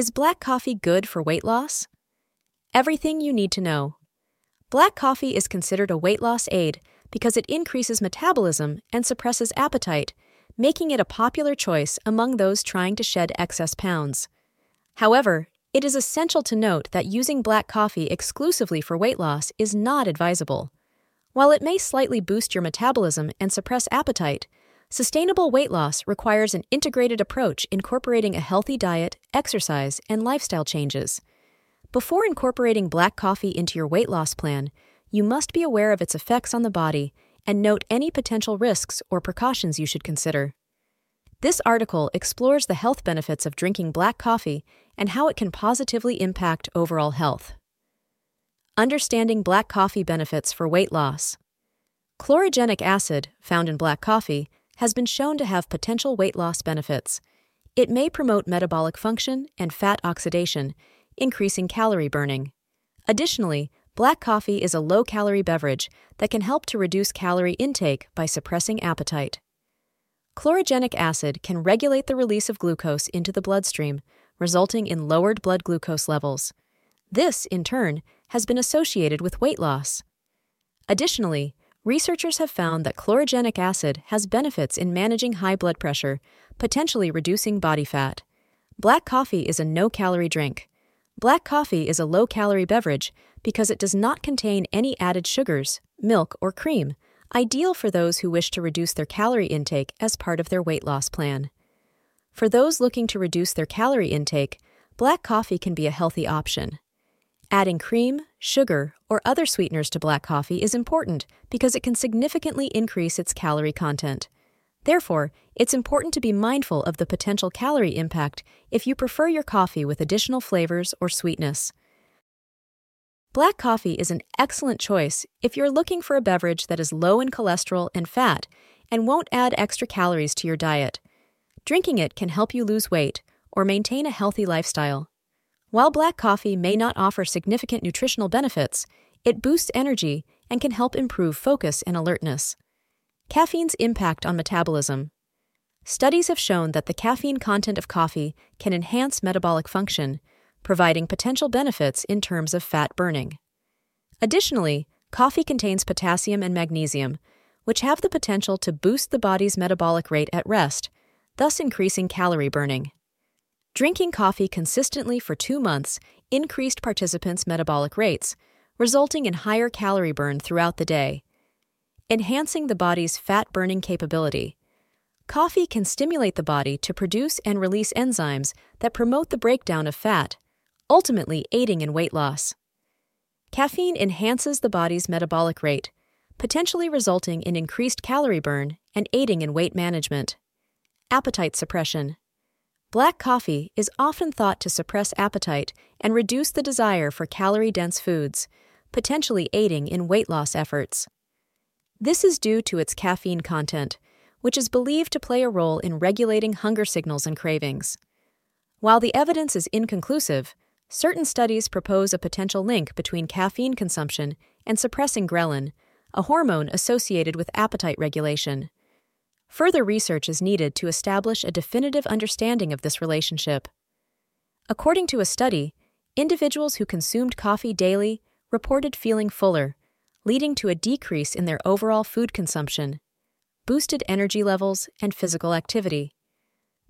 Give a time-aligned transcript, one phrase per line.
[0.00, 1.86] Is black coffee good for weight loss?
[2.72, 3.96] Everything you need to know.
[4.70, 6.80] Black coffee is considered a weight loss aid
[7.10, 10.14] because it increases metabolism and suppresses appetite,
[10.56, 14.30] making it a popular choice among those trying to shed excess pounds.
[14.96, 19.74] However, it is essential to note that using black coffee exclusively for weight loss is
[19.74, 20.72] not advisable.
[21.34, 24.46] While it may slightly boost your metabolism and suppress appetite,
[24.90, 31.20] sustainable weight loss requires an integrated approach incorporating a healthy diet, exercise, and lifestyle changes.
[31.92, 34.70] Before incorporating black coffee into your weight loss plan,
[35.10, 37.12] you must be aware of its effects on the body
[37.46, 40.54] and note any potential risks or precautions you should consider.
[41.40, 44.62] This article explores the health benefits of drinking black coffee
[44.98, 47.54] and how it can positively impact overall health.
[48.76, 51.38] Understanding black coffee benefits for weight loss.
[52.20, 57.20] Chlorogenic acid, found in black coffee, has been shown to have potential weight loss benefits.
[57.76, 60.74] It may promote metabolic function and fat oxidation,
[61.18, 62.52] increasing calorie burning.
[63.06, 68.08] Additionally, black coffee is a low calorie beverage that can help to reduce calorie intake
[68.14, 69.38] by suppressing appetite.
[70.34, 74.00] Chlorogenic acid can regulate the release of glucose into the bloodstream,
[74.38, 76.54] resulting in lowered blood glucose levels.
[77.12, 80.02] This, in turn, has been associated with weight loss.
[80.88, 86.20] Additionally, researchers have found that chlorogenic acid has benefits in managing high blood pressure,
[86.58, 88.22] potentially reducing body fat.
[88.78, 90.68] Black coffee is a no calorie drink.
[91.18, 95.80] Black coffee is a low calorie beverage because it does not contain any added sugars,
[96.00, 96.94] milk, or cream,
[97.34, 100.84] ideal for those who wish to reduce their calorie intake as part of their weight
[100.84, 101.50] loss plan.
[102.32, 104.58] For those looking to reduce their calorie intake,
[104.96, 106.78] black coffee can be a healthy option.
[107.50, 112.66] Adding cream, sugar, or other sweeteners to black coffee is important because it can significantly
[112.68, 114.28] increase its calorie content.
[114.84, 119.42] Therefore, it's important to be mindful of the potential calorie impact if you prefer your
[119.42, 121.70] coffee with additional flavors or sweetness.
[123.34, 127.20] Black coffee is an excellent choice if you're looking for a beverage that is low
[127.20, 128.48] in cholesterol and fat
[128.90, 130.98] and won't add extra calories to your diet.
[131.66, 133.22] Drinking it can help you lose weight
[133.52, 135.09] or maintain a healthy lifestyle.
[135.70, 138.86] While black coffee may not offer significant nutritional benefits,
[139.24, 142.56] it boosts energy and can help improve focus and alertness.
[143.28, 145.12] Caffeine's impact on metabolism.
[145.84, 150.18] Studies have shown that the caffeine content of coffee can enhance metabolic function,
[150.64, 153.38] providing potential benefits in terms of fat burning.
[154.20, 157.16] Additionally, coffee contains potassium and magnesium,
[157.62, 160.90] which have the potential to boost the body's metabolic rate at rest,
[161.36, 162.90] thus increasing calorie burning.
[163.74, 166.00] Drinking coffee consistently for two months
[166.30, 168.36] increased participants' metabolic rates,
[168.78, 171.22] resulting in higher calorie burn throughout the day.
[172.08, 174.56] Enhancing the body's fat burning capability.
[175.28, 179.94] Coffee can stimulate the body to produce and release enzymes that promote the breakdown of
[179.94, 180.36] fat,
[180.90, 182.54] ultimately aiding in weight loss.
[183.52, 185.92] Caffeine enhances the body's metabolic rate,
[186.38, 190.36] potentially resulting in increased calorie burn and aiding in weight management.
[191.12, 192.16] Appetite suppression.
[192.92, 198.00] Black coffee is often thought to suppress appetite and reduce the desire for calorie dense
[198.00, 198.48] foods,
[198.90, 201.06] potentially aiding in weight loss efforts.
[202.00, 203.96] This is due to its caffeine content,
[204.40, 207.96] which is believed to play a role in regulating hunger signals and cravings.
[208.80, 210.56] While the evidence is inconclusive,
[210.88, 214.34] certain studies propose a potential link between caffeine consumption
[214.66, 215.70] and suppressing ghrelin,
[216.12, 218.68] a hormone associated with appetite regulation.
[219.50, 223.66] Further research is needed to establish a definitive understanding of this relationship.
[224.68, 225.74] According to a study,
[226.14, 228.22] individuals who consumed coffee daily
[228.52, 229.74] reported feeling fuller,
[230.24, 233.00] leading to a decrease in their overall food consumption,
[233.66, 236.12] boosted energy levels, and physical activity.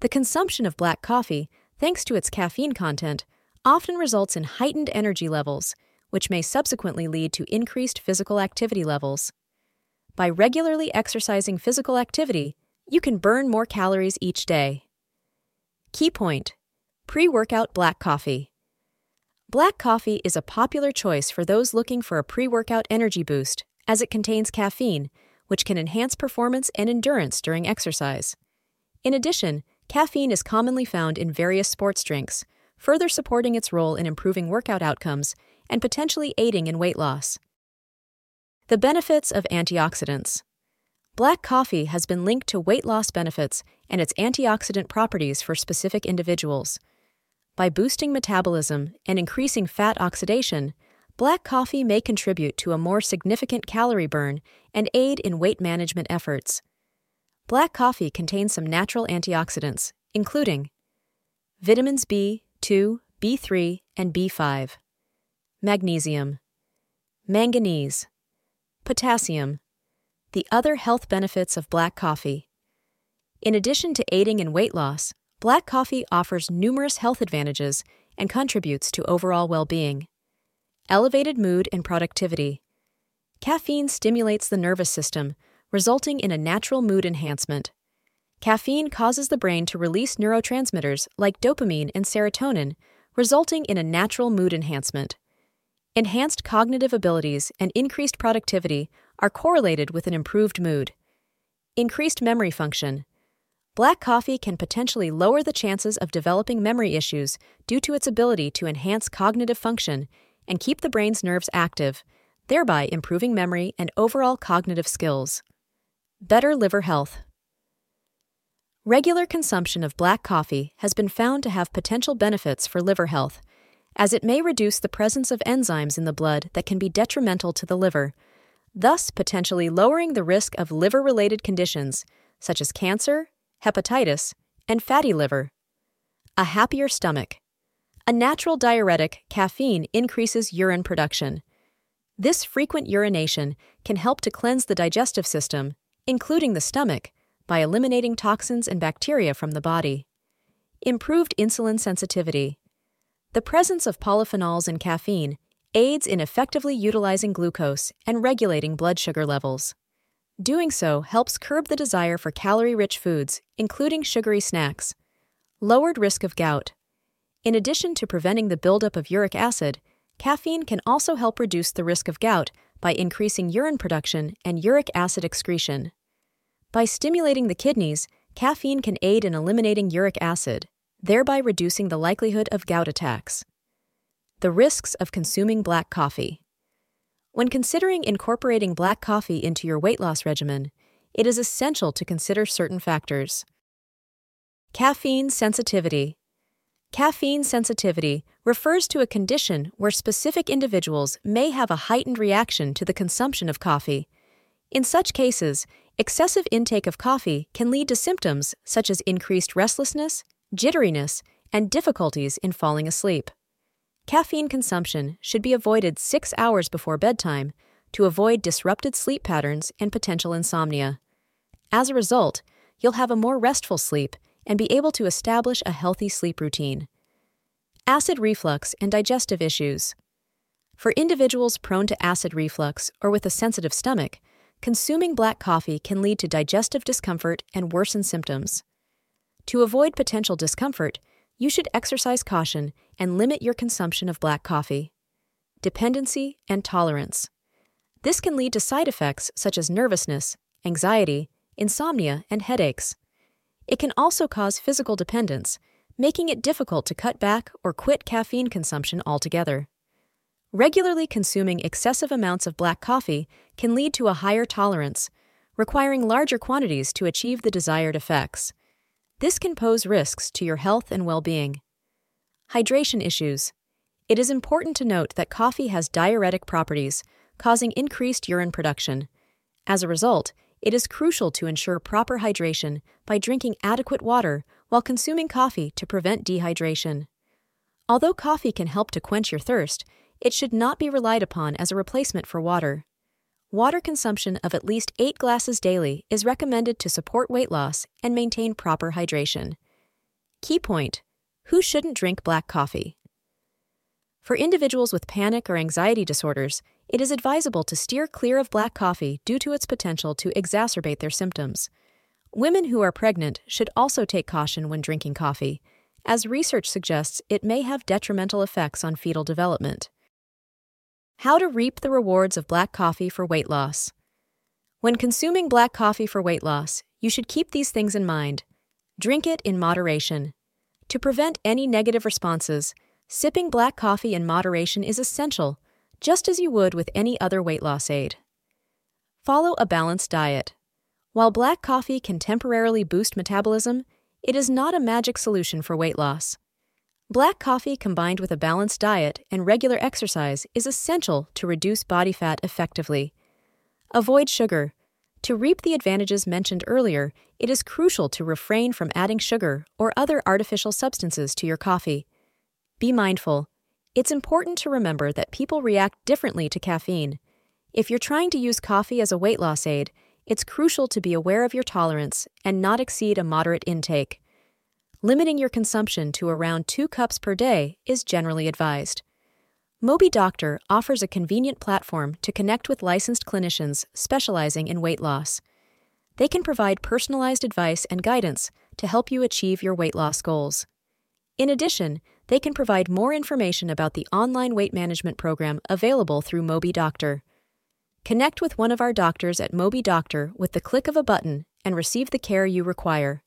[0.00, 3.24] The consumption of black coffee, thanks to its caffeine content,
[3.64, 5.74] often results in heightened energy levels,
[6.10, 9.32] which may subsequently lead to increased physical activity levels.
[10.16, 12.56] By regularly exercising physical activity,
[12.88, 14.84] you can burn more calories each day.
[15.92, 16.54] Key point
[17.06, 18.50] Pre workout black coffee.
[19.48, 23.64] Black coffee is a popular choice for those looking for a pre workout energy boost,
[23.88, 25.10] as it contains caffeine,
[25.48, 28.36] which can enhance performance and endurance during exercise.
[29.02, 32.44] In addition, caffeine is commonly found in various sports drinks,
[32.78, 35.34] further supporting its role in improving workout outcomes
[35.68, 37.38] and potentially aiding in weight loss.
[38.70, 40.44] The benefits of antioxidants.
[41.16, 46.06] Black coffee has been linked to weight loss benefits and its antioxidant properties for specific
[46.06, 46.78] individuals.
[47.56, 50.72] By boosting metabolism and increasing fat oxidation,
[51.16, 54.40] black coffee may contribute to a more significant calorie burn
[54.72, 56.62] and aid in weight management efforts.
[57.48, 60.70] Black coffee contains some natural antioxidants, including
[61.60, 64.76] vitamins B, 2, B3, and B5.
[65.60, 66.38] Magnesium.
[67.26, 68.06] Manganese.
[68.90, 69.60] Potassium.
[70.32, 72.48] The other health benefits of black coffee.
[73.40, 77.84] In addition to aiding in weight loss, black coffee offers numerous health advantages
[78.18, 80.08] and contributes to overall well being.
[80.88, 82.62] Elevated mood and productivity.
[83.40, 85.36] Caffeine stimulates the nervous system,
[85.70, 87.70] resulting in a natural mood enhancement.
[88.40, 92.74] Caffeine causes the brain to release neurotransmitters like dopamine and serotonin,
[93.14, 95.16] resulting in a natural mood enhancement.
[95.96, 98.88] Enhanced cognitive abilities and increased productivity
[99.18, 100.92] are correlated with an improved mood.
[101.74, 103.04] Increased memory function.
[103.74, 108.52] Black coffee can potentially lower the chances of developing memory issues due to its ability
[108.52, 110.06] to enhance cognitive function
[110.46, 112.04] and keep the brain's nerves active,
[112.46, 115.42] thereby improving memory and overall cognitive skills.
[116.20, 117.18] Better liver health.
[118.84, 123.40] Regular consumption of black coffee has been found to have potential benefits for liver health,
[123.96, 127.52] as it may reduce the presence of enzymes in the blood that can be detrimental
[127.52, 128.14] to the liver,
[128.74, 132.04] thus potentially lowering the risk of liver related conditions
[132.38, 133.30] such as cancer,
[133.64, 134.32] hepatitis,
[134.68, 135.50] and fatty liver.
[136.36, 137.36] A happier stomach.
[138.06, 141.42] A natural diuretic, caffeine increases urine production.
[142.16, 145.74] This frequent urination can help to cleanse the digestive system,
[146.06, 147.12] including the stomach
[147.46, 150.06] by eliminating toxins and bacteria from the body.
[150.82, 152.59] Improved insulin sensitivity.
[153.32, 155.38] The presence of polyphenols in caffeine
[155.72, 159.72] aids in effectively utilizing glucose and regulating blood sugar levels.
[160.42, 164.96] Doing so helps curb the desire for calorie rich foods, including sugary snacks.
[165.60, 166.72] Lowered risk of gout.
[167.44, 169.80] In addition to preventing the buildup of uric acid,
[170.18, 172.50] caffeine can also help reduce the risk of gout
[172.80, 175.92] by increasing urine production and uric acid excretion.
[176.72, 180.66] By stimulating the kidneys, caffeine can aid in eliminating uric acid,
[181.02, 183.44] thereby reducing the likelihood of gout attacks.
[184.40, 186.40] The risks of consuming black coffee.
[187.32, 190.70] When considering incorporating black coffee into your weight loss regimen,
[191.14, 193.44] it is essential to consider certain factors.
[194.72, 196.16] Caffeine sensitivity.
[196.92, 202.84] Caffeine sensitivity refers to a condition where specific individuals may have a heightened reaction to
[202.84, 204.08] the consumption of coffee.
[204.70, 205.66] In such cases,
[206.00, 210.24] Excessive intake of coffee can lead to symptoms such as increased restlessness,
[210.54, 213.30] jitteriness, and difficulties in falling asleep.
[214.06, 217.52] Caffeine consumption should be avoided six hours before bedtime
[217.92, 221.00] to avoid disrupted sleep patterns and potential insomnia.
[221.72, 222.42] As a result,
[222.80, 224.16] you'll have a more restful sleep
[224.46, 226.88] and be able to establish a healthy sleep routine.
[227.86, 229.94] Acid reflux and digestive issues.
[230.76, 234.18] For individuals prone to acid reflux or with a sensitive stomach,
[234.62, 238.64] consuming black coffee can lead to digestive discomfort and worsen symptoms.
[239.46, 240.98] To avoid potential discomfort,
[241.38, 244.92] you should exercise caution and limit your consumption of black coffee.
[245.62, 247.28] Dependency and tolerance.
[248.02, 252.96] This can lead to side effects such as nervousness, anxiety, insomnia, and headaches.
[253.66, 255.58] It can also cause physical dependence,
[255.98, 259.68] making it difficult to cut back or quit caffeine consumption altogether.
[260.52, 265.10] Regularly consuming excessive amounts of black coffee can lead to a higher tolerance,
[265.56, 268.52] requiring larger quantities to achieve the desired effects.
[269.20, 271.60] This can pose risks to your health and well being.
[272.52, 273.52] Hydration issues.
[274.08, 277.04] It is important to note that coffee has diuretic properties,
[277.36, 279.08] causing increased urine production.
[279.66, 284.80] As a result, it is crucial to ensure proper hydration by drinking adequate water while
[284.80, 287.06] consuming coffee to prevent dehydration.
[287.90, 289.84] Although coffee can help to quench your thirst,
[290.22, 292.86] it should not be relied upon as a replacement for water.
[293.52, 298.14] Water consumption of at least 8 glasses daily is recommended to support weight loss and
[298.14, 299.54] maintain proper hydration.
[300.40, 301.02] Key point
[301.46, 302.96] Who shouldn't drink black coffee?
[304.22, 308.72] For individuals with panic or anxiety disorders, it is advisable to steer clear of black
[308.72, 311.70] coffee due to its potential to exacerbate their symptoms.
[312.32, 315.60] Women who are pregnant should also take caution when drinking coffee,
[316.06, 319.90] as research suggests it may have detrimental effects on fetal development.
[321.20, 323.92] How to reap the rewards of black coffee for weight loss.
[324.80, 328.44] When consuming black coffee for weight loss, you should keep these things in mind.
[328.98, 330.32] Drink it in moderation.
[330.88, 332.74] To prevent any negative responses,
[333.06, 335.60] sipping black coffee in moderation is essential,
[336.00, 338.16] just as you would with any other weight loss aid.
[339.22, 340.54] Follow a balanced diet.
[341.12, 343.84] While black coffee can temporarily boost metabolism,
[344.22, 346.38] it is not a magic solution for weight loss.
[347.12, 352.12] Black coffee combined with a balanced diet and regular exercise is essential to reduce body
[352.12, 353.12] fat effectively.
[353.92, 354.74] Avoid sugar.
[355.22, 359.92] To reap the advantages mentioned earlier, it is crucial to refrain from adding sugar or
[359.96, 362.06] other artificial substances to your coffee.
[362.78, 363.48] Be mindful.
[363.96, 367.18] It's important to remember that people react differently to caffeine.
[367.72, 369.90] If you're trying to use coffee as a weight loss aid,
[370.26, 374.20] it's crucial to be aware of your tolerance and not exceed a moderate intake.
[375.02, 379.00] Limiting your consumption to around two cups per day is generally advised.
[379.82, 385.40] MobiDoctor offers a convenient platform to connect with licensed clinicians specializing in weight loss.
[386.18, 390.66] They can provide personalized advice and guidance to help you achieve your weight loss goals.
[391.38, 396.42] In addition, they can provide more information about the online weight management program available through
[396.42, 397.22] MobiDoctor.
[398.04, 401.74] Connect with one of our doctors at MobiDoctor with the click of a button and
[401.74, 403.22] receive the care you require.